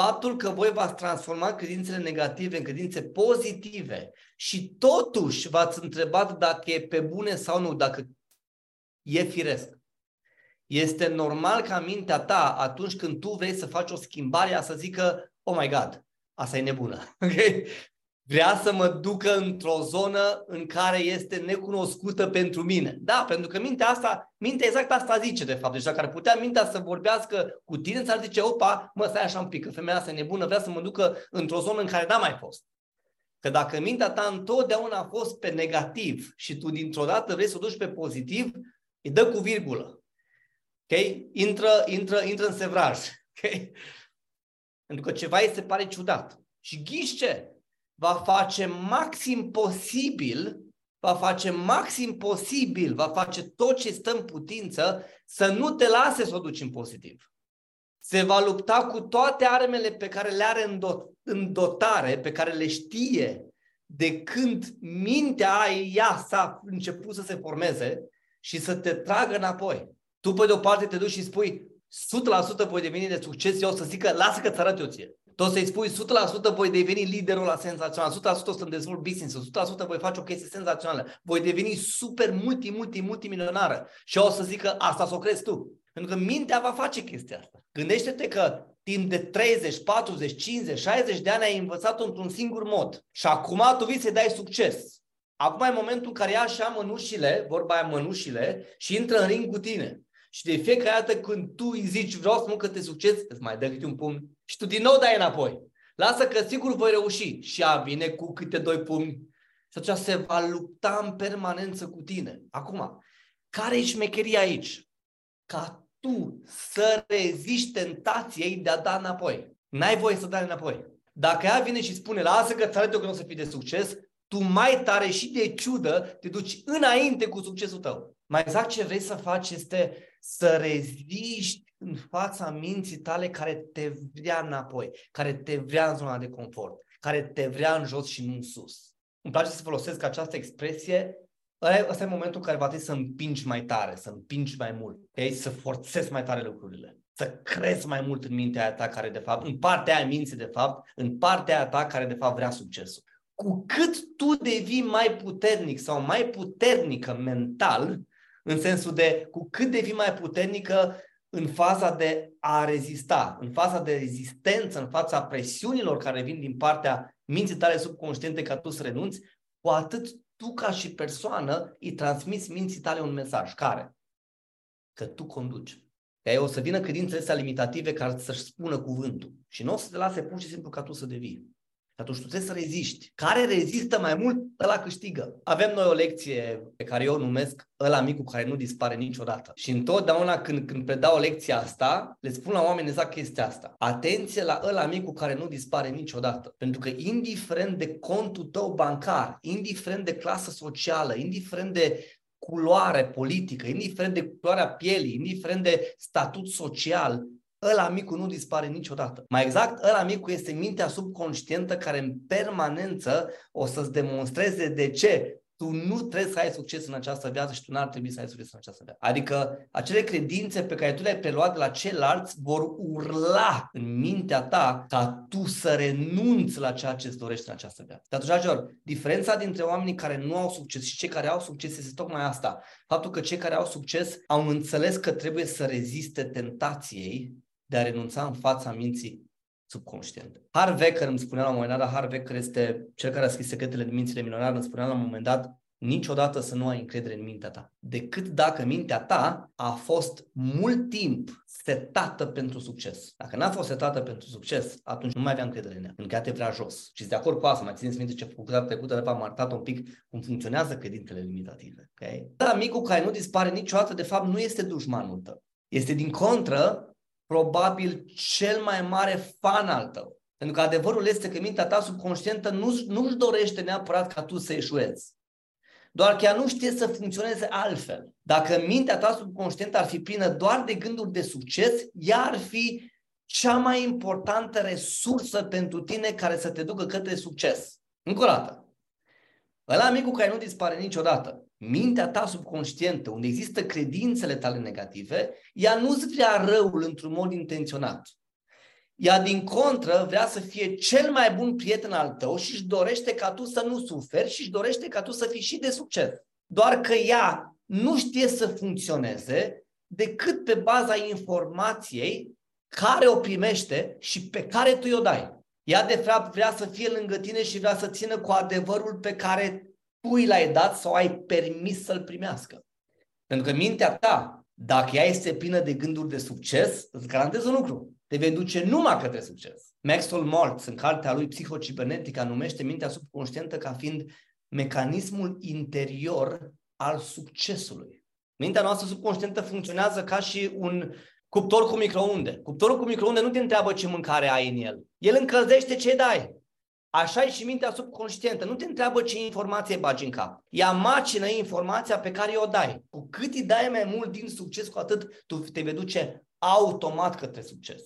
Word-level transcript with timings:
faptul 0.00 0.36
că 0.36 0.50
voi 0.50 0.70
v-ați 0.70 0.94
transformat 0.94 1.56
credințele 1.56 1.96
negative 1.96 2.56
în 2.56 2.62
credințe 2.62 3.02
pozitive 3.02 4.12
și 4.36 4.68
totuși 4.68 5.48
v-ați 5.48 5.82
întrebat 5.82 6.38
dacă 6.38 6.70
e 6.70 6.80
pe 6.80 7.00
bune 7.00 7.34
sau 7.34 7.60
nu, 7.60 7.74
dacă 7.74 8.06
e 9.02 9.22
firesc. 9.22 9.68
Este 10.66 11.06
normal 11.06 11.62
ca 11.62 11.80
mintea 11.80 12.20
ta, 12.20 12.56
atunci 12.56 12.96
când 12.96 13.20
tu 13.20 13.30
vrei 13.30 13.54
să 13.54 13.66
faci 13.66 13.90
o 13.90 13.96
schimbare, 13.96 14.60
să 14.62 14.74
zică, 14.74 15.32
oh 15.42 15.56
my 15.58 15.68
God, 15.68 16.04
asta 16.34 16.58
e 16.58 16.62
nebună. 16.62 17.02
Okay? 17.20 17.66
Vrea 18.28 18.60
să 18.62 18.72
mă 18.72 18.88
ducă 18.88 19.36
într-o 19.36 19.80
zonă 19.82 20.44
în 20.46 20.66
care 20.66 20.98
este 20.98 21.36
necunoscută 21.36 22.28
pentru 22.28 22.62
mine. 22.62 22.96
Da, 23.00 23.24
pentru 23.28 23.48
că 23.48 23.60
mintea 23.60 23.88
asta, 23.88 24.34
mintea 24.36 24.66
exact 24.66 24.90
asta 24.90 25.18
zice 25.18 25.44
de 25.44 25.54
fapt. 25.54 25.72
Deci 25.72 25.82
dacă 25.82 26.00
ar 26.00 26.08
putea 26.08 26.34
mintea 26.34 26.66
să 26.66 26.78
vorbească 26.78 27.62
cu 27.64 27.76
tine, 27.76 28.02
ți-ar 28.02 28.22
zice, 28.22 28.40
opa, 28.40 28.90
mă, 28.94 29.06
stai 29.06 29.22
așa 29.22 29.40
un 29.40 29.48
pic, 29.48 29.64
că 29.64 29.70
femeia 29.70 29.96
asta 29.96 30.10
e 30.10 30.14
nebună, 30.14 30.46
vrea 30.46 30.60
să 30.60 30.70
mă 30.70 30.80
ducă 30.80 31.16
într-o 31.30 31.60
zonă 31.60 31.80
în 31.80 31.86
care 31.86 32.06
n-a 32.08 32.18
mai 32.18 32.36
fost. 32.38 32.64
Că 33.40 33.50
dacă 33.50 33.80
mintea 33.80 34.10
ta 34.10 34.28
întotdeauna 34.32 34.98
a 34.98 35.08
fost 35.08 35.38
pe 35.38 35.48
negativ 35.48 36.32
și 36.36 36.58
tu 36.58 36.70
dintr-o 36.70 37.04
dată 37.04 37.34
vrei 37.34 37.48
să 37.48 37.56
o 37.56 37.60
duci 37.60 37.76
pe 37.76 37.88
pozitiv, 37.88 38.50
îi 39.00 39.10
dă 39.10 39.26
cu 39.26 39.38
virgulă. 39.38 40.02
Ok? 40.90 41.00
Intră, 41.32 41.84
intră, 41.86 42.22
intră 42.24 42.46
în 42.46 42.56
sevraj. 42.56 42.98
Ok? 42.98 43.50
Pentru 44.86 45.04
că 45.04 45.12
ceva 45.12 45.38
îi 45.38 45.52
se 45.54 45.62
pare 45.62 45.86
ciudat. 45.86 46.40
Și 46.60 46.82
ghiși 46.82 47.16
ce? 47.16 47.50
Va 47.98 48.14
face 48.14 48.66
maxim 48.66 49.50
posibil, 49.50 50.60
va 50.98 51.14
face 51.14 51.50
maxim 51.50 52.16
posibil, 52.16 52.94
va 52.94 53.08
face 53.08 53.42
tot 53.42 53.76
ce 53.76 53.92
stă 53.92 54.10
în 54.10 54.24
putință 54.24 55.04
să 55.24 55.46
nu 55.46 55.70
te 55.70 55.88
lase 55.88 56.24
să 56.24 56.34
o 56.34 56.38
duci 56.38 56.60
în 56.60 56.70
pozitiv. 56.70 57.30
Se 57.98 58.22
va 58.22 58.44
lupta 58.44 58.86
cu 58.86 59.00
toate 59.00 59.44
armele 59.44 59.90
pe 59.90 60.08
care 60.08 60.30
le 60.30 60.44
are 60.44 60.64
în, 60.64 60.78
dot, 60.78 61.10
în 61.22 61.52
dotare, 61.52 62.18
pe 62.18 62.32
care 62.32 62.52
le 62.52 62.68
știe 62.68 63.46
de 63.86 64.22
când 64.22 64.64
mintea 64.80 65.70
ea 65.92 66.24
s-a 66.28 66.60
început 66.64 67.14
să 67.14 67.22
se 67.22 67.34
formeze 67.34 68.08
și 68.40 68.60
să 68.60 68.76
te 68.76 68.94
tragă 68.94 69.36
înapoi. 69.36 69.88
Tu, 70.20 70.32
pe 70.32 70.46
de-o 70.46 70.58
parte, 70.58 70.86
te 70.86 70.96
duci 70.96 71.10
și 71.10 71.22
spui 71.22 71.66
100% 72.64 72.68
voi 72.68 72.80
deveni 72.80 73.08
de 73.08 73.20
succes, 73.22 73.62
eu 73.62 73.70
o 73.70 73.76
să 73.76 73.84
zic 73.84 74.02
că 74.02 74.12
lasă 74.12 74.40
că 74.40 74.50
ți 74.50 74.60
arăt 74.60 74.78
eu 74.78 74.86
ție. 74.86 75.14
Tu 75.36 75.42
o 75.42 75.48
să-i 75.48 75.66
spui 75.66 75.88
100% 75.88 76.54
voi 76.54 76.70
deveni 76.70 77.04
liderul 77.04 77.44
la 77.44 77.56
senzațional, 77.56 78.12
100% 78.12 78.46
o 78.46 78.52
să-mi 78.52 78.70
dezvolt 78.70 78.98
business 78.98 79.36
100% 79.84 79.86
voi 79.86 79.98
face 79.98 80.20
o 80.20 80.22
chestie 80.22 80.48
senzațională, 80.48 81.06
voi 81.22 81.40
deveni 81.40 81.74
super 81.74 82.30
multi, 82.30 82.70
multi, 82.70 83.02
multimilionară 83.02 83.88
și 84.04 84.18
eu 84.18 84.24
o 84.24 84.30
să 84.30 84.42
zic 84.42 84.60
că 84.60 84.74
asta 84.78 85.06
să 85.06 85.14
o 85.14 85.18
crezi 85.18 85.42
tu. 85.42 85.80
Pentru 85.92 86.14
că 86.14 86.20
mintea 86.20 86.60
va 86.60 86.72
face 86.72 87.02
chestia 87.02 87.38
asta. 87.38 87.64
Gândește-te 87.72 88.28
că 88.28 88.66
timp 88.82 89.10
de 89.10 89.18
30, 89.18 89.82
40, 89.82 90.42
50, 90.42 90.78
60 90.78 91.20
de 91.20 91.30
ani 91.30 91.44
ai 91.44 91.58
învățat 91.58 92.00
într-un 92.00 92.28
singur 92.28 92.64
mod 92.64 93.04
și 93.10 93.26
acum 93.26 93.62
tu 93.78 93.84
vii 93.84 94.00
să 94.00 94.10
dai 94.10 94.32
succes. 94.34 95.00
Acum 95.36 95.66
e 95.66 95.70
momentul 95.70 96.06
în 96.06 96.12
care 96.12 96.30
ia 96.30 96.46
și 96.46 96.60
mănușile, 96.76 97.46
vorba 97.48 97.74
aia 97.74 97.88
mănușile, 97.88 98.66
și 98.78 98.96
intră 98.96 99.18
în 99.18 99.26
ring 99.26 99.52
cu 99.52 99.58
tine. 99.58 100.00
Și 100.36 100.44
de 100.44 100.56
fiecare 100.56 101.04
dată 101.06 101.20
când 101.20 101.54
tu 101.54 101.68
îi 101.72 101.86
zici 101.86 102.14
vreau 102.14 102.38
să 102.38 102.44
mă 102.48 102.56
câte 102.56 102.80
succes, 102.80 103.14
îți 103.28 103.40
mai 103.40 103.58
dă 103.58 103.70
câte 103.70 103.84
un 103.84 103.94
pumn 103.94 104.24
și 104.44 104.56
tu 104.56 104.66
din 104.66 104.82
nou 104.82 104.98
dai 104.98 105.14
înapoi. 105.14 105.60
Lasă 105.94 106.28
că 106.28 106.46
sigur 106.48 106.76
voi 106.76 106.90
reuși. 106.90 107.40
Și 107.40 107.62
a 107.62 107.76
vine 107.76 108.08
cu 108.08 108.32
câte 108.32 108.58
doi 108.58 108.80
pumni. 108.80 109.18
Și 109.68 109.78
atunci 109.78 109.98
se 109.98 110.16
va 110.16 110.46
lupta 110.46 111.00
în 111.04 111.12
permanență 111.12 111.88
cu 111.88 112.00
tine. 112.00 112.40
Acum, 112.50 113.02
care 113.50 113.76
e 113.76 113.84
șmecheria 113.84 114.40
aici? 114.40 114.88
Ca 115.46 115.88
tu 116.00 116.42
să 116.46 117.04
reziști 117.08 117.72
tentației 117.72 118.56
de 118.56 118.70
a 118.70 118.78
da 118.78 118.96
înapoi. 118.96 119.56
N-ai 119.68 119.96
voie 119.96 120.16
să 120.16 120.26
dai 120.26 120.42
înapoi. 120.42 120.84
Dacă 121.12 121.46
ea 121.46 121.60
vine 121.60 121.80
și 121.80 121.94
spune, 121.94 122.22
lasă 122.22 122.54
că 122.54 122.66
ți 122.66 122.78
arăt 122.78 122.92
eu 122.92 122.98
că 122.98 123.04
nu 123.04 123.12
o 123.12 123.14
să 123.14 123.24
fii 123.24 123.36
de 123.36 123.44
succes, 123.44 123.96
tu 124.28 124.38
mai 124.38 124.82
tare 124.84 125.10
și 125.10 125.28
de 125.28 125.54
ciudă 125.54 126.16
te 126.20 126.28
duci 126.28 126.62
înainte 126.64 127.26
cu 127.26 127.42
succesul 127.42 127.78
tău. 127.78 128.16
Mai 128.26 128.42
exact 128.46 128.68
ce 128.68 128.84
vrei 128.84 129.00
să 129.00 129.14
faci 129.14 129.50
este 129.50 129.96
să 130.28 130.56
reziști 130.56 131.74
în 131.78 131.94
fața 131.94 132.50
minții 132.50 132.98
tale 132.98 133.30
care 133.30 133.54
te 133.54 133.92
vrea 134.14 134.40
înapoi, 134.46 134.90
care 135.10 135.34
te 135.34 135.56
vrea 135.56 135.90
în 135.90 135.96
zona 135.96 136.18
de 136.18 136.28
confort, 136.28 136.74
care 137.00 137.22
te 137.22 137.46
vrea 137.46 137.76
în 137.76 137.84
jos 137.84 138.06
și 138.06 138.26
nu 138.26 138.34
în 138.34 138.42
sus. 138.42 138.94
Îmi 139.20 139.32
place 139.32 139.50
să 139.50 139.62
folosesc 139.62 140.02
această 140.02 140.36
expresie. 140.36 141.16
Ăsta 141.88 142.04
e 142.04 142.06
momentul 142.06 142.40
în 142.40 142.46
care 142.46 142.56
va 142.56 142.68
trebui 142.68 142.84
să 142.84 142.92
împingi 142.92 143.46
mai 143.46 143.64
tare, 143.64 143.96
să 143.96 144.10
împingi 144.10 144.56
mai 144.58 144.72
mult, 144.72 144.98
okay? 145.10 145.30
să 145.30 145.50
forțezi 145.50 146.12
mai 146.12 146.22
tare 146.22 146.42
lucrurile, 146.42 146.98
să 147.12 147.30
crezi 147.42 147.86
mai 147.86 148.00
mult 148.00 148.24
în 148.24 148.34
mintea 148.34 148.62
aia 148.62 148.72
ta 148.72 148.88
care 148.88 149.10
de 149.10 149.18
fapt, 149.18 149.46
în 149.46 149.58
partea 149.58 149.96
aia 149.96 150.06
minții 150.06 150.36
de 150.36 150.50
fapt, 150.52 150.90
în 150.94 151.18
partea 151.18 151.56
aia 151.56 151.68
ta 151.68 151.86
care 151.86 152.06
de 152.06 152.14
fapt 152.14 152.36
vrea 152.36 152.50
succesul. 152.50 153.02
Cu 153.34 153.64
cât 153.66 154.16
tu 154.16 154.34
devii 154.34 154.82
mai 154.82 155.16
puternic 155.22 155.78
sau 155.78 156.00
mai 156.00 156.24
puternică 156.24 157.14
mental, 157.14 158.00
în 158.48 158.60
sensul 158.60 158.94
de 158.94 159.28
cu 159.30 159.48
cât 159.50 159.70
devii 159.70 159.92
mai 159.92 160.14
puternică 160.14 161.00
în 161.28 161.46
faza 161.46 161.94
de 161.94 162.32
a 162.40 162.64
rezista, 162.64 163.38
în 163.40 163.52
faza 163.52 163.82
de 163.82 163.96
rezistență, 163.96 164.80
în 164.80 164.88
fața 164.88 165.22
presiunilor 165.22 165.96
care 165.96 166.22
vin 166.22 166.40
din 166.40 166.56
partea 166.56 167.16
minții 167.24 167.56
tale 167.56 167.78
subconștiente 167.78 168.42
ca 168.42 168.56
tu 168.56 168.70
să 168.70 168.82
renunți, 168.82 169.20
cu 169.60 169.68
atât 169.68 170.06
tu 170.36 170.54
ca 170.54 170.70
și 170.70 170.94
persoană 170.94 171.76
îi 171.80 171.92
transmiți 171.92 172.52
minții 172.52 172.80
tale 172.80 173.00
un 173.00 173.12
mesaj. 173.12 173.54
Care? 173.54 173.96
Că 174.92 175.06
tu 175.06 175.26
conduci. 175.26 175.82
Că 176.22 176.40
o 176.40 176.46
să 176.46 176.60
vină 176.60 176.80
credințele 176.80 177.20
astea 177.20 177.34
limitative 177.34 177.92
care 177.92 178.18
să-și 178.18 178.42
spună 178.42 178.78
cuvântul. 178.78 179.32
Și 179.48 179.62
nu 179.62 179.72
o 179.72 179.76
să 179.76 179.88
te 179.90 179.96
lase 179.96 180.22
pur 180.22 180.40
și 180.40 180.48
simplu 180.48 180.70
ca 180.70 180.82
tu 180.82 180.92
să 180.92 181.06
devii. 181.06 181.55
Și 181.96 182.02
atunci 182.02 182.20
tu 182.20 182.26
trebuie 182.26 182.48
să 182.48 182.54
reziști. 182.58 183.12
Care 183.14 183.44
rezistă 183.44 183.98
mai 183.98 184.14
mult, 184.14 184.36
ăla 184.64 184.78
câștigă. 184.78 185.40
Avem 185.44 185.74
noi 185.74 185.84
o 185.86 185.92
lecție 185.92 186.62
pe 186.76 186.84
care 186.84 187.04
eu 187.04 187.14
o 187.14 187.18
numesc 187.18 187.68
ăla 187.80 188.00
micul 188.00 188.24
care 188.24 188.48
nu 188.48 188.56
dispare 188.56 188.94
niciodată. 188.94 189.52
Și 189.54 189.70
întotdeauna 189.70 190.40
când, 190.40 190.66
când 190.66 190.84
predau 190.84 191.18
lecția 191.18 191.58
asta, 191.60 192.16
le 192.20 192.32
spun 192.32 192.52
la 192.52 192.62
oameni 192.62 192.88
exact 192.88 193.14
chestia 193.14 193.46
asta. 193.46 193.74
Atenție 193.78 194.42
la 194.42 194.60
ăla 194.64 194.86
micul 194.86 195.12
care 195.12 195.34
nu 195.34 195.46
dispare 195.48 195.88
niciodată. 195.88 196.54
Pentru 196.58 196.80
că 196.80 196.88
indiferent 196.96 197.78
de 197.78 197.98
contul 197.98 198.44
tău 198.44 198.72
bancar, 198.74 199.38
indiferent 199.40 200.04
de 200.04 200.14
clasă 200.14 200.50
socială, 200.50 201.14
indiferent 201.14 201.72
de 201.72 202.04
culoare 202.38 203.04
politică, 203.04 203.66
indiferent 203.66 204.14
de 204.14 204.24
culoarea 204.24 204.68
pielii, 204.68 205.14
indiferent 205.14 205.62
de 205.62 205.94
statut 205.98 206.48
social, 206.48 207.22
ăla 207.62 207.88
micul 207.88 208.18
nu 208.18 208.26
dispare 208.26 208.66
niciodată. 208.66 209.24
Mai 209.28 209.44
exact, 209.44 209.84
ăla 209.84 210.02
micul 210.02 210.32
este 210.32 210.52
mintea 210.52 210.88
subconștientă 210.88 211.76
care 211.76 211.98
în 211.98 212.14
permanență 212.28 213.30
o 213.52 213.66
să-ți 213.66 213.92
demonstreze 213.92 214.68
de 214.68 214.90
ce 214.90 215.40
tu 215.56 215.70
nu 215.70 216.00
trebuie 216.00 216.32
să 216.32 216.38
ai 216.38 216.50
succes 216.50 216.86
în 216.86 216.94
această 216.94 217.28
viață 217.28 217.52
și 217.52 217.64
tu 217.64 217.72
n-ar 217.72 217.88
trebui 217.88 218.10
să 218.10 218.20
ai 218.20 218.28
succes 218.28 218.52
în 218.52 218.58
această 218.58 218.82
viață. 218.84 218.98
Adică 219.02 219.58
acele 219.70 220.00
credințe 220.00 220.62
pe 220.62 220.74
care 220.74 220.92
tu 220.92 221.02
le-ai 221.02 221.18
preluat 221.18 221.52
de 221.52 221.58
la 221.58 221.68
ceilalți 221.68 222.34
vor 222.42 222.62
urla 222.78 223.68
în 223.72 223.98
mintea 223.98 224.42
ta 224.42 224.84
ca 224.88 225.26
tu 225.28 225.46
să 225.46 225.74
renunți 225.74 226.58
la 226.58 226.72
ceea 226.72 226.94
ce 226.94 227.06
îți 227.06 227.18
dorești 227.18 227.48
în 227.48 227.54
această 227.54 227.84
viață. 227.86 228.02
Dar 228.08 228.20
dragilor, 228.20 228.74
diferența 228.82 229.36
dintre 229.36 229.62
oamenii 229.62 229.94
care 229.94 230.16
nu 230.16 230.36
au 230.36 230.50
succes 230.50 230.82
și 230.82 230.96
cei 230.96 231.08
care 231.08 231.28
au 231.28 231.40
succes 231.40 231.78
este 231.78 231.92
tocmai 231.94 232.24
asta. 232.24 232.62
Faptul 232.86 233.10
că 233.10 233.20
cei 233.20 233.38
care 233.38 233.54
au 233.54 233.66
succes 233.66 234.16
au 234.26 234.48
înțeles 234.48 234.96
că 234.96 235.12
trebuie 235.12 235.44
să 235.44 235.64
reziste 235.64 236.24
tentației 236.24 237.44
de 237.66 237.76
a 237.76 237.82
renunța 237.82 238.24
în 238.24 238.32
fața 238.32 238.72
minții 238.72 239.30
subconștiente. 239.66 240.46
Harvecker 240.50 241.08
îmi 241.08 241.18
spunea 241.18 241.44
la 241.44 241.50
un 241.50 241.56
moment 241.56 241.78
dat, 241.78 241.90
Harvecker 241.90 242.36
este 242.36 242.88
cel 242.94 243.10
care 243.10 243.24
a 243.24 243.28
scris 243.28 243.48
secretele 243.48 243.84
de 243.84 243.90
mințile 243.90 244.22
milionare, 244.22 244.54
îmi 244.54 244.64
spunea 244.64 244.86
la 244.86 244.92
un 244.92 245.00
moment 245.00 245.24
dat, 245.24 245.60
niciodată 245.78 246.40
să 246.40 246.54
nu 246.54 246.68
ai 246.68 246.80
încredere 246.80 247.14
în 247.14 247.24
mintea 247.24 247.50
ta. 247.50 247.72
Decât 247.78 248.28
dacă 248.28 248.64
mintea 248.64 249.00
ta 249.00 249.50
a 249.54 249.70
fost 249.70 250.26
mult 250.32 250.90
timp 250.90 251.44
setată 251.46 252.26
pentru 252.26 252.58
succes. 252.58 253.12
Dacă 253.16 253.36
n-a 253.36 253.50
fost 253.50 253.68
setată 253.68 254.00
pentru 254.00 254.28
succes, 254.28 254.76
atunci 254.82 255.12
nu 255.12 255.20
mai 255.20 255.32
avea 255.32 255.44
încredere 255.44 255.76
în 255.76 255.84
ea, 255.84 255.92
pentru 255.96 256.16
că 256.16 256.22
te 256.22 256.30
vrea 256.30 256.50
jos. 256.50 256.90
Și 256.94 257.06
de 257.06 257.14
acord 257.14 257.38
cu 257.38 257.46
asta, 257.46 257.64
mai 257.64 257.74
țineți 257.76 257.98
minte 257.98 258.14
ce 258.14 258.24
a 258.24 258.26
făcut 258.26 258.50
data 258.50 258.64
trecută, 258.64 258.94
de 258.94 259.00
fapt, 259.00 259.16
am 259.16 259.22
arătat 259.22 259.52
un 259.52 259.62
pic 259.62 260.06
cum 260.10 260.20
funcționează 260.20 260.76
credintele 260.76 261.20
limitative. 261.20 261.90
Okay? 261.90 262.30
Dar 262.36 262.56
micul 262.56 262.82
care 262.82 263.04
nu 263.04 263.10
dispare 263.10 263.50
niciodată, 263.50 263.94
de 263.94 264.02
fapt, 264.02 264.26
nu 264.26 264.38
este 264.38 264.62
dușmanul 264.62 265.18
tău. 265.18 265.42
Este 265.68 265.92
din 265.92 266.10
contră 266.10 266.90
probabil 267.26 268.04
cel 268.14 268.62
mai 268.62 268.82
mare 268.82 269.34
fan 269.40 269.68
al 269.68 269.86
tău. 269.86 270.20
Pentru 270.36 270.56
că 270.56 270.62
adevărul 270.62 271.06
este 271.06 271.28
că 271.30 271.40
mintea 271.40 271.66
ta 271.66 271.80
subconștientă 271.80 272.50
nu, 272.50 272.84
nu-și 272.86 273.14
dorește 273.14 273.60
neapărat 273.60 274.12
ca 274.12 274.22
tu 274.22 274.38
să 274.38 274.52
eșuezi. 274.52 275.14
Doar 275.92 276.16
că 276.16 276.24
ea 276.24 276.34
nu 276.34 276.48
știe 276.48 276.70
să 276.70 276.86
funcționeze 276.86 277.46
altfel. 277.50 278.08
Dacă 278.22 278.64
mintea 278.66 278.98
ta 278.98 279.14
subconștientă 279.18 279.78
ar 279.78 279.86
fi 279.86 280.00
plină 280.00 280.28
doar 280.28 280.64
de 280.64 280.74
gânduri 280.74 281.12
de 281.12 281.22
succes, 281.22 281.72
ea 281.92 282.18
ar 282.18 282.38
fi 282.38 282.90
cea 283.24 283.56
mai 283.56 283.82
importantă 283.82 284.58
resursă 284.58 285.42
pentru 285.42 285.80
tine 285.80 286.12
care 286.12 286.38
să 286.38 286.50
te 286.50 286.62
ducă 286.62 286.86
către 286.86 287.14
succes. 287.14 287.78
Încă 288.02 288.22
o 288.22 288.26
dată. 288.26 288.68
Ăla 289.68 289.90
micul 289.90 290.12
care 290.12 290.30
nu 290.32 290.38
dispare 290.38 290.78
niciodată 290.78 291.45
mintea 291.56 292.08
ta 292.08 292.26
subconștientă, 292.26 293.10
unde 293.10 293.26
există 293.26 293.64
credințele 293.64 294.36
tale 294.36 294.58
negative, 294.58 295.34
ea 295.52 295.76
nu-ți 295.76 296.14
vrea 296.14 296.44
răul 296.44 296.82
într-un 296.82 297.12
mod 297.12 297.32
intenționat. 297.32 298.08
ea 298.94 299.20
din 299.20 299.44
contră 299.44 300.04
vrea 300.08 300.26
să 300.26 300.40
fie 300.40 300.74
cel 300.74 301.10
mai 301.10 301.34
bun 301.34 301.56
prieten 301.56 301.92
al 301.92 302.08
tău 302.08 302.36
și 302.36 302.52
își 302.52 302.64
dorește 302.64 303.14
ca 303.14 303.30
tu 303.32 303.44
să 303.44 303.64
nu 303.66 303.78
suferi 303.78 304.30
și 304.30 304.40
își 304.40 304.50
dorește 304.50 304.88
ca 304.88 305.02
tu 305.02 305.10
să 305.10 305.26
fii 305.26 305.40
și 305.40 305.58
de 305.58 305.70
succes. 305.70 306.08
Doar 306.46 306.80
că 306.80 306.94
ea 306.94 307.56
nu 307.64 307.98
știe 307.98 308.28
să 308.28 308.46
funcționeze 308.46 309.66
decât 309.86 310.44
pe 310.44 310.54
baza 310.54 310.96
informației 310.96 312.38
care 312.68 313.08
o 313.08 313.16
primește 313.16 313.96
și 313.98 314.28
pe 314.28 314.46
care 314.46 314.76
tu 314.76 314.96
o 314.96 315.00
dai. 315.00 315.34
Ea 315.62 315.86
de 315.86 315.96
fapt 315.96 316.32
vrea 316.32 316.54
să 316.56 316.66
fie 316.66 316.88
lângă 316.88 317.18
tine 317.18 317.42
și 317.42 317.58
vrea 317.58 317.76
să 317.76 317.88
țină 317.88 318.18
cu 318.18 318.30
adevărul 318.30 318.94
pe 318.94 319.14
care 319.14 319.66
tu 320.08 320.16
i 320.16 320.26
l-ai 320.26 320.52
dat 320.52 320.76
sau 320.76 320.92
ai 320.92 321.18
permis 321.18 321.84
să-l 321.84 322.02
primească. 322.02 322.64
Pentru 323.26 323.50
că 323.50 323.56
mintea 323.56 323.96
ta, 323.96 324.44
dacă 324.54 324.96
ea 324.96 325.04
este 325.04 325.34
plină 325.34 325.60
de 325.60 325.74
gânduri 325.74 326.08
de 326.08 326.18
succes, 326.18 326.88
îți 326.90 327.06
garantez 327.06 327.44
un 327.44 327.52
lucru. 327.52 327.90
Te 328.06 328.16
vei 328.16 328.30
duce 328.30 328.64
numai 328.64 328.98
către 329.00 329.20
succes. 329.20 329.62
Maxwell 329.80 330.24
Maltz, 330.24 330.66
în 330.66 330.74
cartea 330.74 331.12
lui 331.12 331.28
Psihocibernetica, 331.28 332.24
numește 332.24 332.62
mintea 332.62 332.88
subconștientă 332.88 333.58
ca 333.58 333.72
fiind 333.72 334.10
mecanismul 334.48 335.36
interior 335.40 336.52
al 336.76 336.98
succesului. 336.98 338.04
Mintea 338.36 338.62
noastră 338.62 338.86
subconștientă 338.86 339.40
funcționează 339.40 340.04
ca 340.04 340.20
și 340.20 340.50
un 340.54 340.94
cuptor 341.28 341.66
cu 341.70 341.76
microunde. 341.76 342.36
Cuptorul 342.36 342.78
cu 342.78 342.84
microunde 342.84 343.20
nu 343.20 343.30
te 343.30 343.38
întreabă 343.38 343.72
ce 343.72 343.86
mâncare 343.86 344.30
ai 344.30 344.48
în 344.48 344.56
el. 344.56 344.82
El 344.98 345.16
încălzește 345.20 345.74
ce 345.74 345.96
dai. 345.96 346.34
Așa 347.02 347.22
e 347.22 347.30
și 347.30 347.44
mintea 347.44 347.72
subconștientă. 347.72 348.44
Nu 348.44 348.54
te 348.54 348.64
întreabă 348.64 349.02
ce 349.02 349.24
informație 349.24 349.76
bagi 349.76 350.04
în 350.04 350.10
cap. 350.10 350.42
Ea 350.50 350.70
macină 350.70 351.26
informația 351.26 351.98
pe 351.98 352.10
care 352.10 352.32
o 352.36 352.46
dai. 352.46 352.84
Cu 352.90 353.08
cât 353.10 353.34
îi 353.34 353.42
dai 353.42 353.68
mai 353.70 353.92
mult 353.96 354.12
din 354.12 354.28
succes, 354.28 354.68
cu 354.68 354.78
atât 354.78 355.24
tu 355.26 355.38
te 355.38 355.62
vei 355.62 355.72
duce 355.72 356.26
automat 356.38 357.14
către 357.14 357.42
succes. 357.42 357.82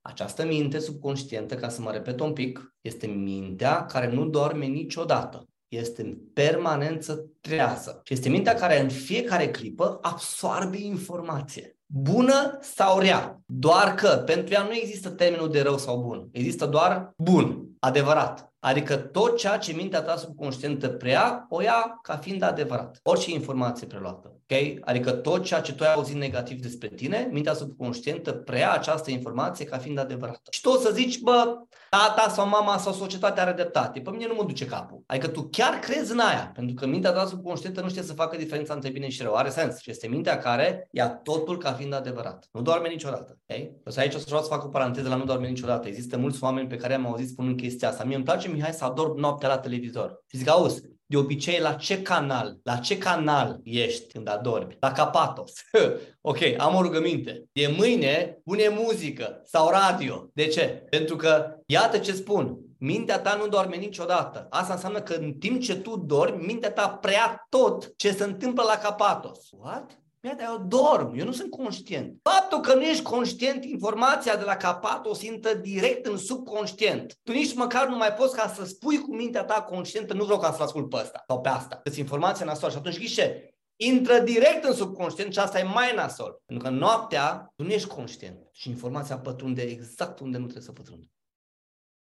Această 0.00 0.44
minte 0.44 0.78
subconștientă, 0.78 1.54
ca 1.54 1.68
să 1.68 1.80
mă 1.80 1.90
repet 1.90 2.20
un 2.20 2.32
pic, 2.32 2.74
este 2.80 3.06
mintea 3.06 3.86
care 3.86 4.12
nu 4.12 4.24
dorme 4.24 4.66
niciodată. 4.66 5.48
Este 5.68 6.02
în 6.02 6.18
permanență 6.34 7.26
trează. 7.40 8.00
Și 8.04 8.12
este 8.12 8.28
mintea 8.28 8.54
care 8.54 8.80
în 8.80 8.88
fiecare 8.88 9.50
clipă 9.50 9.98
absorbe 10.02 10.78
informație. 10.78 11.76
Bună 11.86 12.58
sau 12.60 12.98
rea. 12.98 13.40
Doar 13.46 13.94
că 13.94 14.22
pentru 14.26 14.54
ea 14.54 14.62
nu 14.62 14.74
există 14.74 15.10
termenul 15.10 15.50
de 15.50 15.62
rău 15.62 15.78
sau 15.78 16.00
bun. 16.00 16.28
Există 16.32 16.66
doar 16.66 17.12
bun, 17.16 17.71
adevărat. 17.84 18.52
Adică 18.58 18.96
tot 18.96 19.36
ceea 19.36 19.58
ce 19.58 19.72
mintea 19.72 20.02
ta 20.02 20.16
subconștientă 20.16 20.88
prea, 20.88 21.46
o 21.48 21.60
ia 21.60 21.98
ca 22.02 22.16
fiind 22.16 22.42
adevărat. 22.42 23.00
Orice 23.02 23.30
informație 23.30 23.86
preluată. 23.86 24.36
Okay? 24.42 24.80
Adică 24.84 25.10
tot 25.10 25.44
ceea 25.44 25.60
ce 25.60 25.74
tu 25.74 25.82
ai 25.82 25.92
auzit 25.92 26.16
negativ 26.16 26.60
despre 26.60 26.88
tine, 26.88 27.28
mintea 27.30 27.54
subconștientă 27.54 28.32
prea 28.32 28.72
această 28.72 29.10
informație 29.10 29.64
ca 29.64 29.78
fiind 29.78 29.98
adevărată. 29.98 30.42
Și 30.50 30.60
tu 30.60 30.70
o 30.70 30.76
să 30.76 30.90
zici, 30.92 31.20
bă, 31.20 31.56
tata 31.90 32.28
sau 32.30 32.48
mama 32.48 32.78
sau 32.78 32.92
societatea 32.92 33.42
are 33.42 33.52
dreptate. 33.52 34.00
Pe 34.00 34.10
mine 34.10 34.26
nu 34.26 34.34
mă 34.34 34.44
duce 34.44 34.66
capul. 34.66 35.02
Adică 35.06 35.28
tu 35.28 35.48
chiar 35.50 35.78
crezi 35.78 36.12
în 36.12 36.18
aia, 36.18 36.50
pentru 36.54 36.74
că 36.74 36.86
mintea 36.86 37.12
ta 37.12 37.26
subconștientă 37.26 37.80
nu 37.80 37.88
știe 37.88 38.02
să 38.02 38.12
facă 38.12 38.36
diferența 38.36 38.74
între 38.74 38.90
bine 38.90 39.08
și 39.08 39.22
rău. 39.22 39.34
Are 39.34 39.48
sens. 39.48 39.80
Și 39.80 39.90
este 39.90 40.08
mintea 40.08 40.38
care 40.38 40.88
ia 40.90 41.08
totul 41.08 41.58
ca 41.58 41.72
fiind 41.72 41.94
adevărat. 41.94 42.48
Nu 42.52 42.62
doarme 42.62 42.88
niciodată. 42.88 43.38
Okay? 43.46 43.72
O 43.84 43.90
să 43.90 44.00
aici 44.00 44.14
o 44.14 44.18
să 44.18 44.24
vreau 44.26 44.42
să 44.42 44.48
fac 44.48 44.64
o 44.64 44.68
paranteză 44.68 45.08
la 45.08 45.16
nu 45.16 45.24
doarme 45.24 45.48
niciodată. 45.48 45.88
Există 45.88 46.16
mulți 46.18 46.44
oameni 46.44 46.68
pe 46.68 46.76
care 46.76 46.94
am 46.94 47.06
auzit 47.06 47.28
spunând 47.28 47.56
chestia 47.72 47.88
asta. 47.88 48.04
Mie 48.04 48.16
îmi 48.16 48.24
place, 48.24 48.48
Mihai, 48.48 48.72
să 48.72 48.84
adorm 48.84 49.18
noaptea 49.18 49.48
la 49.48 49.58
televizor. 49.58 50.22
Și 50.26 50.36
zic, 50.36 50.48
auzi, 50.48 50.82
de 51.06 51.16
obicei 51.16 51.60
la 51.60 51.72
ce 51.72 52.02
canal, 52.02 52.58
la 52.62 52.76
ce 52.76 52.98
canal 52.98 53.60
ești 53.64 54.12
când 54.12 54.28
adormi? 54.28 54.76
La 54.80 54.92
Capatos. 54.92 55.52
ok, 56.20 56.38
am 56.58 56.74
o 56.74 56.82
rugăminte. 56.82 57.44
De 57.52 57.74
mâine 57.76 58.40
pune 58.44 58.68
muzică 58.68 59.40
sau 59.44 59.70
radio. 59.70 60.30
De 60.34 60.46
ce? 60.46 60.86
Pentru 60.90 61.16
că, 61.16 61.56
iată 61.66 61.98
ce 61.98 62.12
spun, 62.12 62.58
mintea 62.78 63.20
ta 63.20 63.34
nu 63.34 63.48
doarme 63.48 63.76
niciodată. 63.76 64.46
Asta 64.50 64.72
înseamnă 64.72 65.00
că 65.00 65.14
în 65.14 65.32
timp 65.32 65.60
ce 65.60 65.76
tu 65.76 65.96
dormi, 65.96 66.44
mintea 66.44 66.72
ta 66.72 66.88
prea 66.88 67.46
tot 67.48 67.92
ce 67.96 68.12
se 68.12 68.24
întâmplă 68.24 68.62
la 68.62 68.76
Capatos. 68.76 69.38
What? 69.50 70.01
Mia, 70.24 70.34
dar 70.34 70.46
eu 70.48 70.64
dorm, 70.66 71.14
eu 71.14 71.24
nu 71.24 71.32
sunt 71.32 71.50
conștient. 71.50 72.18
Faptul 72.22 72.60
că 72.60 72.74
nu 72.74 72.82
ești 72.82 73.02
conștient, 73.02 73.64
informația 73.64 74.36
de 74.36 74.44
la 74.44 74.56
capat 74.56 75.06
o 75.06 75.12
intră 75.20 75.54
direct 75.54 76.06
în 76.06 76.16
subconștient. 76.16 77.18
Tu 77.22 77.32
nici 77.32 77.54
măcar 77.54 77.88
nu 77.88 77.96
mai 77.96 78.12
poți 78.12 78.36
ca 78.36 78.48
să 78.48 78.64
spui 78.64 78.98
cu 78.98 79.14
mintea 79.14 79.44
ta 79.44 79.62
conștientă, 79.62 80.14
nu 80.14 80.24
vreau 80.24 80.38
ca 80.38 80.52
să-l 80.52 80.62
ascult 80.62 80.88
pe 80.88 80.96
ăsta 80.96 81.24
sau 81.26 81.40
pe 81.40 81.48
asta. 81.48 81.80
Deci 81.84 81.96
informația 81.96 82.44
nasol. 82.44 82.70
Și 82.70 82.76
atunci 82.76 82.98
ghiși 82.98 83.14
ce? 83.14 83.54
Intră 83.76 84.18
direct 84.18 84.64
în 84.64 84.74
subconștient 84.74 85.32
și 85.32 85.38
asta 85.38 85.58
e 85.58 85.62
mai 85.62 85.94
nasol. 85.94 86.42
Pentru 86.46 86.64
că 86.64 86.70
noaptea 86.70 87.52
tu 87.56 87.62
nu 87.62 87.70
ești 87.70 87.88
conștient 87.88 88.48
și 88.52 88.68
informația 88.68 89.18
pătrunde 89.18 89.62
exact 89.62 90.18
unde 90.18 90.36
nu 90.36 90.44
trebuie 90.44 90.66
să 90.66 90.72
pătrundă. 90.72 91.06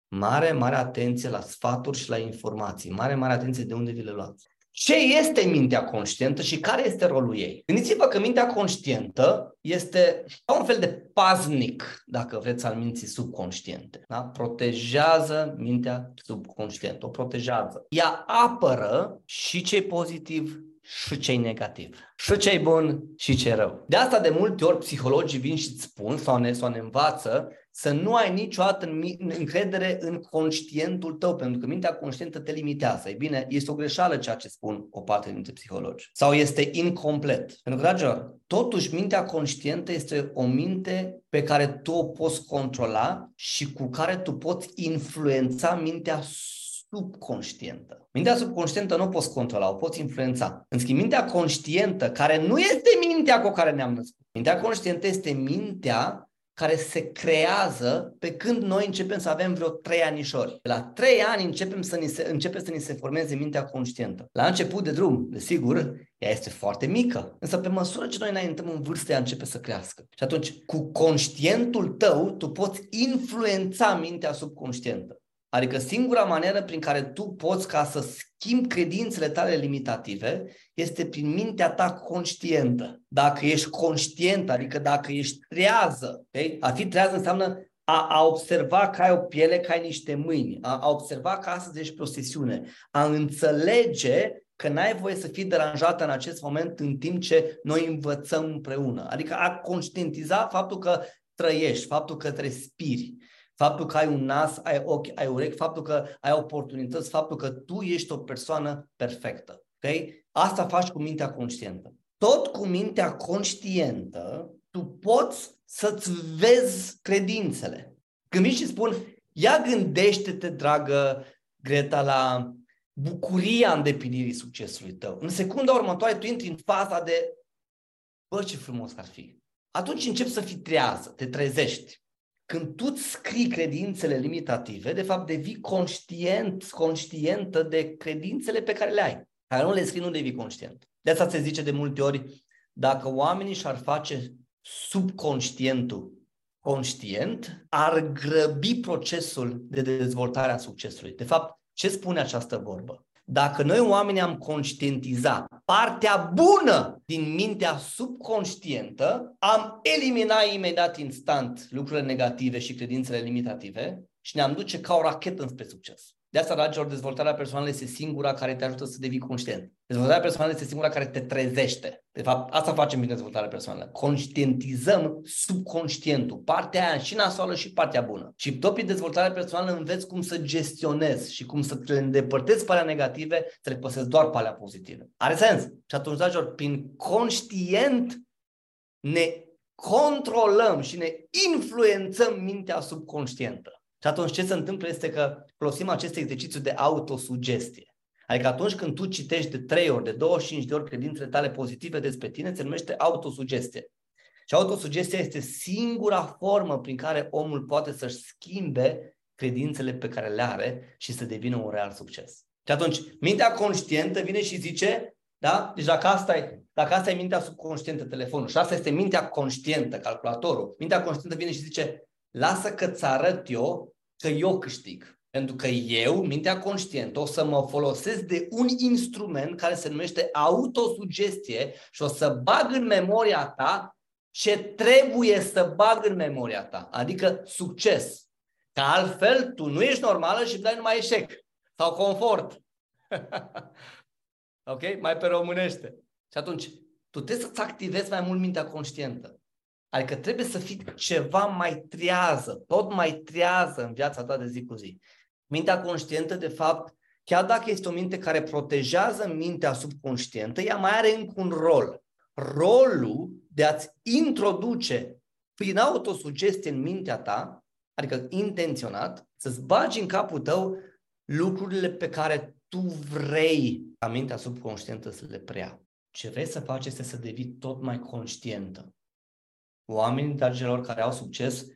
Mare, 0.08 0.52
mare 0.52 0.76
atenție 0.76 1.28
la 1.28 1.40
sfaturi 1.40 1.98
și 1.98 2.08
la 2.08 2.18
informații. 2.18 2.90
Mare, 2.90 3.14
mare 3.14 3.32
atenție 3.32 3.64
de 3.64 3.74
unde 3.74 3.90
vi 3.90 4.02
le 4.02 4.10
luați. 4.10 4.48
Ce 4.80 4.94
este 4.94 5.40
mintea 5.40 5.84
conștientă 5.84 6.42
și 6.42 6.60
care 6.60 6.86
este 6.86 7.06
rolul 7.06 7.38
ei? 7.38 7.62
Gândiți-vă 7.66 8.04
că 8.04 8.18
mintea 8.18 8.46
conștientă 8.46 9.56
este 9.60 10.24
ca 10.44 10.58
un 10.58 10.64
fel 10.64 10.78
de 10.78 10.86
paznic, 11.12 12.02
dacă 12.06 12.38
vreți, 12.38 12.66
al 12.66 12.74
minții 12.74 13.06
subconștiente. 13.06 14.04
Da? 14.08 14.20
Protejează 14.20 15.54
mintea 15.58 16.12
subconștientă, 16.24 17.06
o 17.06 17.08
protejează. 17.08 17.86
Ea 17.88 18.24
apără 18.26 19.20
și 19.24 19.62
ce 19.62 19.82
pozitiv 19.82 20.60
și 20.82 21.18
ce 21.18 21.32
negativ. 21.32 21.98
Și 22.16 22.36
ce 22.36 22.60
bun 22.62 23.02
și 23.16 23.36
ce 23.36 23.54
rău. 23.54 23.84
De 23.88 23.96
asta 23.96 24.20
de 24.20 24.34
multe 24.38 24.64
ori 24.64 24.78
psihologii 24.78 25.38
vin 25.38 25.56
și 25.56 25.68
îți 25.72 25.82
spun 25.82 26.16
sau 26.16 26.36
ne, 26.36 26.52
sau 26.52 26.68
ne 26.68 26.78
învață 26.78 27.52
să 27.80 27.92
nu 27.92 28.14
ai 28.14 28.32
niciodată 28.32 28.86
încredere 29.38 29.98
în 30.00 30.20
conștientul 30.20 31.12
tău, 31.12 31.36
pentru 31.36 31.60
că 31.60 31.66
mintea 31.66 31.94
conștientă 31.94 32.38
te 32.38 32.52
limitează. 32.52 33.08
E 33.08 33.14
bine, 33.14 33.46
este 33.48 33.70
o 33.70 33.74
greșeală 33.74 34.16
ceea 34.16 34.34
ce 34.34 34.48
spun 34.48 34.86
o 34.90 35.00
parte 35.00 35.32
dintre 35.32 35.52
psihologi. 35.52 36.10
Sau 36.12 36.32
este 36.32 36.68
incomplet. 36.72 37.52
Pentru 37.62 37.82
că, 37.82 37.88
dragilor, 37.88 38.34
totuși 38.46 38.94
mintea 38.94 39.24
conștientă 39.24 39.92
este 39.92 40.30
o 40.34 40.46
minte 40.46 41.22
pe 41.28 41.42
care 41.42 41.66
tu 41.66 41.92
o 41.92 42.04
poți 42.04 42.46
controla 42.46 43.30
și 43.34 43.72
cu 43.72 43.88
care 43.88 44.16
tu 44.16 44.32
poți 44.32 44.68
influența 44.74 45.74
mintea 45.74 46.20
subconștientă. 46.90 48.08
Mintea 48.12 48.36
subconștientă 48.36 48.96
nu 48.96 49.04
o 49.04 49.08
poți 49.08 49.32
controla, 49.32 49.70
o 49.70 49.74
poți 49.74 50.00
influența. 50.00 50.66
În 50.68 50.78
schimb, 50.78 50.98
mintea 50.98 51.24
conștientă, 51.24 52.10
care 52.10 52.46
nu 52.46 52.58
este 52.58 52.90
mintea 53.06 53.40
cu 53.40 53.50
care 53.50 53.70
ne-am 53.70 53.94
născut. 53.94 54.26
Mintea 54.32 54.60
conștientă 54.60 55.06
este 55.06 55.30
mintea 55.30 56.27
care 56.58 56.76
se 56.76 57.12
creează 57.12 58.14
pe 58.18 58.36
când 58.36 58.62
noi 58.62 58.86
începem 58.86 59.18
să 59.18 59.28
avem 59.28 59.54
vreo 59.54 59.68
trei 59.68 60.02
anișori. 60.02 60.58
La 60.62 60.80
trei 60.80 61.20
ani 61.20 61.44
începem 61.44 61.82
să 61.82 61.96
ni 61.96 62.06
se, 62.06 62.28
începe 62.30 62.58
să 62.64 62.70
ni 62.70 62.80
se 62.80 62.92
formeze 62.92 63.34
mintea 63.34 63.64
conștientă. 63.64 64.28
La 64.32 64.46
început 64.46 64.84
de 64.84 64.90
drum, 64.90 65.26
desigur, 65.30 65.76
ea 66.18 66.30
este 66.30 66.50
foarte 66.50 66.86
mică. 66.86 67.36
Însă 67.40 67.58
pe 67.58 67.68
măsură 67.68 68.06
ce 68.06 68.16
noi 68.20 68.30
înaintăm 68.30 68.70
în 68.74 68.82
vârstă, 68.82 69.12
ea 69.12 69.18
începe 69.18 69.44
să 69.44 69.60
crească. 69.60 70.04
Și 70.16 70.24
atunci, 70.24 70.58
cu 70.66 70.92
conștientul 70.92 71.88
tău, 71.88 72.30
tu 72.30 72.50
poți 72.50 72.80
influența 72.90 73.94
mintea 73.94 74.32
subconștientă. 74.32 75.20
Adică 75.48 75.78
singura 75.78 76.22
manieră 76.22 76.62
prin 76.62 76.80
care 76.80 77.02
tu 77.02 77.22
poți 77.22 77.68
ca 77.68 77.84
să 77.84 78.00
schimbi 78.38 78.68
credințele 78.68 79.28
tale 79.28 79.54
limitative 79.54 80.44
este 80.74 81.06
prin 81.06 81.28
mintea 81.28 81.70
ta 81.70 81.92
conștientă. 81.92 83.00
Dacă 83.08 83.46
ești 83.46 83.70
conștient, 83.70 84.50
adică 84.50 84.78
dacă 84.78 85.12
ești 85.12 85.38
trează, 85.48 86.24
okay? 86.26 86.56
a 86.60 86.70
fi 86.70 86.86
trează 86.86 87.16
înseamnă 87.16 87.62
a, 87.84 88.06
a 88.08 88.24
observa 88.26 88.88
că 88.88 89.02
ai 89.02 89.10
o 89.10 89.16
piele, 89.16 89.58
că 89.58 89.72
ai 89.72 89.80
niște 89.80 90.14
mâini, 90.14 90.58
a, 90.62 90.78
a 90.78 90.90
observa 90.90 91.38
că 91.38 91.50
astăzi 91.50 91.80
ești 91.80 91.94
pe 91.94 92.02
o 92.02 92.04
sesiune, 92.04 92.62
a 92.90 93.04
înțelege 93.04 94.32
că 94.56 94.68
n-ai 94.68 94.94
voie 94.94 95.14
să 95.14 95.28
fii 95.28 95.44
deranjată 95.44 96.04
în 96.04 96.10
acest 96.10 96.42
moment 96.42 96.80
în 96.80 96.96
timp 96.96 97.20
ce 97.20 97.58
noi 97.62 97.86
învățăm 97.86 98.44
împreună. 98.44 99.06
Adică 99.10 99.34
a 99.34 99.56
conștientiza 99.56 100.46
faptul 100.46 100.78
că 100.78 101.02
trăiești, 101.34 101.86
faptul 101.86 102.16
că 102.16 102.28
respiri, 102.28 103.14
faptul 103.58 103.86
că 103.86 103.96
ai 103.96 104.06
un 104.06 104.24
nas, 104.24 104.58
ai 104.62 104.82
ochi, 104.84 105.06
ai 105.14 105.26
urechi, 105.26 105.56
faptul 105.56 105.82
că 105.82 106.06
ai 106.20 106.32
oportunități, 106.32 107.08
faptul 107.08 107.36
că 107.36 107.50
tu 107.50 107.80
ești 107.80 108.12
o 108.12 108.18
persoană 108.18 108.90
perfectă. 108.96 109.64
Okay? 109.76 110.26
Asta 110.32 110.66
faci 110.66 110.88
cu 110.88 111.02
mintea 111.02 111.32
conștientă. 111.32 111.94
Tot 112.16 112.46
cu 112.46 112.66
mintea 112.66 113.16
conștientă, 113.16 114.50
tu 114.70 114.84
poți 114.84 115.50
să-ți 115.64 116.10
vezi 116.36 116.98
credințele. 117.02 117.96
Când 118.28 118.44
vin 118.44 118.54
și 118.54 118.66
spun, 118.66 118.94
ia 119.32 119.60
gândește-te, 119.60 120.48
dragă 120.48 121.24
Greta, 121.62 122.02
la 122.02 122.52
bucuria 122.92 123.72
îndeplinirii 123.72 124.32
succesului 124.32 124.92
tău. 124.92 125.18
În 125.20 125.28
secunda 125.28 125.72
următoare 125.72 126.18
tu 126.18 126.26
intri 126.26 126.48
în 126.48 126.56
faza 126.56 127.02
de, 127.02 127.36
bă, 128.28 128.42
ce 128.42 128.56
frumos 128.56 128.96
ar 128.96 129.06
fi. 129.06 129.38
Atunci 129.70 130.06
începi 130.06 130.30
să 130.30 130.40
fii 130.40 130.56
trează, 130.56 131.08
te 131.08 131.26
trezești. 131.26 132.02
Când 132.48 132.76
tu 132.76 132.84
îți 132.88 133.02
scrii 133.02 133.48
credințele 133.48 134.16
limitative, 134.16 134.92
de 134.92 135.02
fapt 135.02 135.26
devii 135.26 135.60
conștient, 135.60 136.64
conștientă 136.64 137.62
de 137.62 137.96
credințele 137.96 138.62
pe 138.62 138.72
care 138.72 138.90
le 138.90 139.02
ai. 139.02 139.28
Care 139.46 139.62
nu 139.62 139.72
le 139.72 139.84
scrii, 139.84 140.00
nu 140.00 140.10
devii 140.10 140.34
conștient. 140.34 140.88
De 141.00 141.10
asta 141.10 141.28
se 141.28 141.40
zice 141.40 141.62
de 141.62 141.70
multe 141.70 142.02
ori, 142.02 142.44
dacă 142.72 143.08
oamenii 143.08 143.54
și-ar 143.54 143.76
face 143.76 144.32
subconștientul 144.60 146.12
conștient 146.60 147.66
ar 147.68 148.00
grăbi 148.00 148.80
procesul 148.80 149.64
de 149.68 149.80
dezvoltare 149.80 150.52
a 150.52 150.58
succesului. 150.58 151.14
De 151.14 151.24
fapt, 151.24 151.60
ce 151.72 151.88
spune 151.88 152.20
această 152.20 152.58
vorbă? 152.58 153.06
Dacă 153.30 153.62
noi 153.62 153.78
oamenii 153.78 154.20
am 154.20 154.38
conștientizat 154.38 155.46
partea 155.64 156.16
bună 156.34 157.02
din 157.04 157.34
mintea 157.34 157.76
subconștientă, 157.76 159.36
am 159.38 159.80
eliminat 159.82 160.52
imediat 160.52 160.98
instant 160.98 161.66
lucrurile 161.70 162.06
negative 162.06 162.58
și 162.58 162.74
credințele 162.74 163.18
limitative 163.18 164.02
și 164.20 164.36
ne-am 164.36 164.52
duce 164.52 164.80
ca 164.80 164.94
o 164.94 165.02
rachetă 165.02 165.42
înspre 165.42 165.64
succes. 165.64 166.17
De 166.30 166.38
asta, 166.38 166.54
dragilor, 166.54 166.86
dezvoltarea 166.86 167.34
personală 167.34 167.68
este 167.68 167.86
singura 167.86 168.32
care 168.32 168.54
te 168.54 168.64
ajută 168.64 168.84
să 168.84 168.96
devii 169.00 169.18
conștient. 169.18 169.72
Dezvoltarea 169.86 170.22
personală 170.22 170.50
este 170.52 170.64
singura 170.64 170.88
care 170.88 171.06
te 171.06 171.20
trezește. 171.20 172.04
De 172.12 172.22
fapt, 172.22 172.54
asta 172.54 172.72
facem 172.72 172.98
prin 172.98 173.10
dezvoltarea 173.10 173.48
personală. 173.48 173.88
Conștientizăm 173.92 175.20
subconștientul, 175.24 176.36
partea 176.36 176.88
aia 176.88 176.98
și 176.98 177.14
nasoală 177.14 177.54
și 177.54 177.72
partea 177.72 178.00
bună. 178.00 178.32
Și 178.36 178.58
tot 178.58 178.74
prin 178.74 178.86
dezvoltarea 178.86 179.32
personală 179.32 179.76
înveți 179.76 180.06
cum 180.06 180.22
să 180.22 180.38
gestionezi 180.38 181.34
și 181.34 181.46
cum 181.46 181.62
să 181.62 181.76
te 181.76 181.98
îndepărtezi 181.98 182.64
pe 182.64 182.72
alea 182.72 182.84
negative, 182.84 183.46
să 183.62 183.70
le 183.70 183.76
păsezi 183.76 184.08
doar 184.08 184.30
pe 184.30 184.36
alea 184.36 184.52
pozitive. 184.52 185.08
Are 185.16 185.34
sens? 185.34 185.62
Și 185.62 185.94
atunci, 185.94 186.16
dragilor, 186.16 186.54
prin 186.54 186.96
conștient 186.96 188.20
ne 189.00 189.42
controlăm 189.74 190.80
și 190.80 190.96
ne 190.96 191.14
influențăm 191.54 192.40
mintea 192.40 192.80
subconștientă. 192.80 193.77
Și 194.02 194.08
atunci 194.08 194.32
ce 194.32 194.44
se 194.44 194.54
întâmplă 194.54 194.88
este 194.88 195.10
că 195.10 195.44
folosim 195.56 195.88
acest 195.88 196.16
exercițiu 196.16 196.60
de 196.60 196.70
autosugestie. 196.70 197.94
Adică 198.26 198.46
atunci 198.46 198.74
când 198.74 198.94
tu 198.94 199.06
citești 199.06 199.50
de 199.50 199.58
3 199.58 199.88
ori, 199.88 200.04
de 200.04 200.12
25 200.12 200.64
de 200.64 200.74
ori 200.74 200.84
credințele 200.84 201.26
tale 201.26 201.50
pozitive 201.50 202.00
despre 202.00 202.28
tine, 202.28 202.54
se 202.54 202.62
numește 202.62 202.94
autosugestie. 202.96 203.90
Și 204.46 204.54
autosugestia 204.54 205.18
este 205.18 205.40
singura 205.40 206.36
formă 206.38 206.78
prin 206.78 206.96
care 206.96 207.28
omul 207.30 207.62
poate 207.62 207.92
să-și 207.92 208.16
schimbe 208.16 209.16
credințele 209.34 209.94
pe 209.94 210.08
care 210.08 210.28
le 210.28 210.42
are 210.42 210.94
și 210.98 211.12
să 211.12 211.24
devină 211.24 211.56
un 211.56 211.70
real 211.70 211.92
succes. 211.92 212.44
Și 212.66 212.72
atunci, 212.72 213.00
mintea 213.20 213.52
conștientă 213.52 214.20
vine 214.20 214.42
și 214.42 214.56
zice, 214.56 215.16
da? 215.38 215.72
Deci 215.74 215.84
dacă 215.84 216.06
asta 216.06 216.36
e, 216.36 216.62
dacă 216.72 216.94
asta 216.94 217.10
e 217.10 217.14
mintea 217.14 217.40
subconștientă, 217.40 218.04
telefonul, 218.04 218.48
și 218.48 218.58
asta 218.58 218.74
este 218.74 218.90
mintea 218.90 219.28
conștientă, 219.28 219.98
calculatorul, 219.98 220.74
mintea 220.78 221.02
conștientă 221.02 221.36
vine 221.36 221.52
și 221.52 221.58
zice, 221.58 222.07
lasă 222.30 222.74
că-ți 222.74 223.04
arăt 223.04 223.50
eu 223.50 223.96
că 224.16 224.28
eu 224.28 224.58
câștig. 224.58 225.18
Pentru 225.30 225.56
că 225.56 225.66
eu, 225.66 226.24
mintea 226.24 226.58
conștientă, 226.58 227.20
o 227.20 227.26
să 227.26 227.44
mă 227.44 227.66
folosesc 227.68 228.20
de 228.20 228.46
un 228.50 228.66
instrument 228.78 229.56
care 229.56 229.74
se 229.74 229.88
numește 229.88 230.28
autosugestie 230.32 231.74
și 231.90 232.02
o 232.02 232.06
să 232.06 232.40
bag 232.42 232.72
în 232.72 232.86
memoria 232.86 233.48
ta 233.48 233.96
ce 234.30 234.58
trebuie 234.58 235.40
să 235.40 235.72
bag 235.76 236.04
în 236.04 236.14
memoria 236.14 236.64
ta, 236.64 236.88
adică 236.92 237.40
succes. 237.44 238.28
Că 238.72 238.80
altfel 238.80 239.52
tu 239.52 239.66
nu 239.66 239.82
ești 239.82 240.02
normală 240.02 240.44
și 240.44 240.60
dai 240.60 240.76
numai 240.76 240.96
eșec 240.96 241.32
sau 241.76 241.92
confort. 241.92 242.62
ok? 244.72 245.00
Mai 245.00 245.16
pe 245.16 245.26
românește. 245.26 245.94
Și 246.32 246.38
atunci, 246.38 246.68
tu 247.10 247.20
trebuie 247.20 247.46
să-ți 247.46 247.60
activezi 247.60 248.10
mai 248.10 248.20
mult 248.20 248.40
mintea 248.40 248.66
conștientă. 248.66 249.37
Adică 249.88 250.16
trebuie 250.16 250.46
să 250.46 250.58
fii 250.58 250.84
ceva 250.94 251.44
mai 251.44 251.84
trează, 251.88 252.64
tot 252.66 252.94
mai 252.94 253.14
trează 253.14 253.84
în 253.84 253.92
viața 253.92 254.24
ta 254.24 254.36
de 254.36 254.46
zi 254.46 254.64
cu 254.64 254.74
zi. 254.74 254.98
Mintea 255.46 255.82
conștientă, 255.82 256.34
de 256.34 256.48
fapt, 256.48 256.94
chiar 257.24 257.44
dacă 257.44 257.70
este 257.70 257.88
o 257.88 257.92
minte 257.92 258.18
care 258.18 258.42
protejează 258.42 259.32
mintea 259.34 259.72
subconștientă, 259.72 260.60
ea 260.60 260.76
mai 260.76 260.90
are 260.90 261.14
încă 261.14 261.32
un 261.36 261.48
rol. 261.48 262.02
Rolul 262.34 263.30
de 263.48 263.64
a-ți 263.64 263.88
introduce 264.02 265.16
prin 265.54 265.78
autosugestie 265.78 266.70
în 266.70 266.80
mintea 266.80 267.18
ta, 267.18 267.64
adică 267.94 268.26
intenționat, 268.28 269.26
să-ți 269.36 269.62
bagi 269.62 270.00
în 270.00 270.06
capul 270.06 270.40
tău 270.40 270.76
lucrurile 271.24 271.90
pe 271.90 272.08
care 272.08 272.56
tu 272.68 272.78
vrei 273.10 273.82
ca 273.98 274.08
mintea 274.08 274.36
subconștientă 274.36 275.10
să 275.10 275.24
le 275.28 275.38
preia. 275.38 275.80
Ce 276.10 276.28
vrei 276.28 276.46
să 276.46 276.60
faci 276.60 276.86
este 276.86 277.02
să 277.02 277.16
devii 277.16 277.56
tot 277.58 277.82
mai 277.82 277.98
conștientă. 277.98 278.92
Oamenii, 279.90 280.34
dragilor, 280.34 280.80
care 280.80 281.00
au 281.00 281.12
succes, 281.12 281.66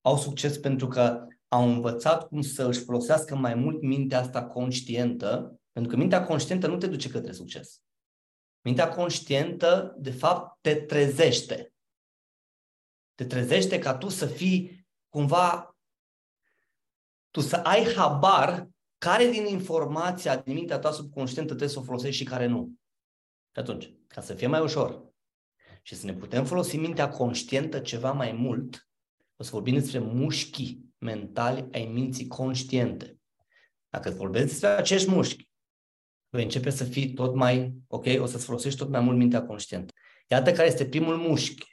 au 0.00 0.16
succes 0.16 0.58
pentru 0.58 0.86
că 0.86 1.26
au 1.48 1.68
învățat 1.68 2.28
cum 2.28 2.40
să 2.40 2.66
își 2.66 2.84
folosească 2.84 3.36
mai 3.36 3.54
mult 3.54 3.82
mintea 3.82 4.20
asta 4.20 4.46
conștientă, 4.46 5.60
pentru 5.72 5.92
că 5.92 5.98
mintea 5.98 6.24
conștientă 6.24 6.66
nu 6.66 6.76
te 6.76 6.86
duce 6.86 7.08
către 7.08 7.32
succes. 7.32 7.80
Mintea 8.60 8.88
conștientă, 8.88 9.94
de 9.98 10.10
fapt, 10.10 10.58
te 10.60 10.74
trezește. 10.74 11.74
Te 13.14 13.24
trezește 13.24 13.78
ca 13.78 13.96
tu 13.96 14.08
să 14.08 14.26
fii 14.26 14.86
cumva, 15.08 15.76
tu 17.30 17.40
să 17.40 17.56
ai 17.56 17.92
habar 17.94 18.68
care 18.98 19.26
din 19.26 19.46
informația 19.46 20.36
din 20.36 20.54
mintea 20.54 20.78
ta 20.78 20.92
subconștientă 20.92 21.48
trebuie 21.48 21.74
să 21.74 21.78
o 21.78 21.84
folosești 21.84 22.16
și 22.16 22.28
care 22.28 22.46
nu. 22.46 22.72
Și 23.52 23.60
atunci, 23.60 23.92
ca 24.06 24.20
să 24.20 24.34
fie 24.34 24.46
mai 24.46 24.60
ușor, 24.60 25.05
și 25.86 25.94
să 25.94 26.06
ne 26.06 26.14
putem 26.14 26.44
folosi 26.44 26.76
mintea 26.76 27.08
conștientă 27.08 27.78
ceva 27.78 28.12
mai 28.12 28.32
mult, 28.32 28.88
o 29.36 29.42
să 29.42 29.50
vorbim 29.52 29.74
despre 29.74 29.98
mușchi 29.98 30.78
mentali 30.98 31.68
ai 31.72 31.84
minții 31.84 32.26
conștiente. 32.26 33.16
Dacă 33.88 34.10
vorbesc 34.10 34.46
despre 34.46 34.68
acești 34.68 35.10
mușchi, 35.10 35.48
vei 36.28 36.42
începe 36.42 36.70
să 36.70 36.84
fii 36.84 37.12
tot 37.12 37.34
mai, 37.34 37.74
ok, 37.86 38.04
o 38.18 38.26
să-ți 38.26 38.44
folosești 38.44 38.78
tot 38.78 38.88
mai 38.88 39.00
mult 39.00 39.16
mintea 39.16 39.44
conștientă. 39.44 39.92
Iată 40.28 40.52
care 40.52 40.68
este 40.68 40.86
primul 40.86 41.16
mușchi 41.16 41.66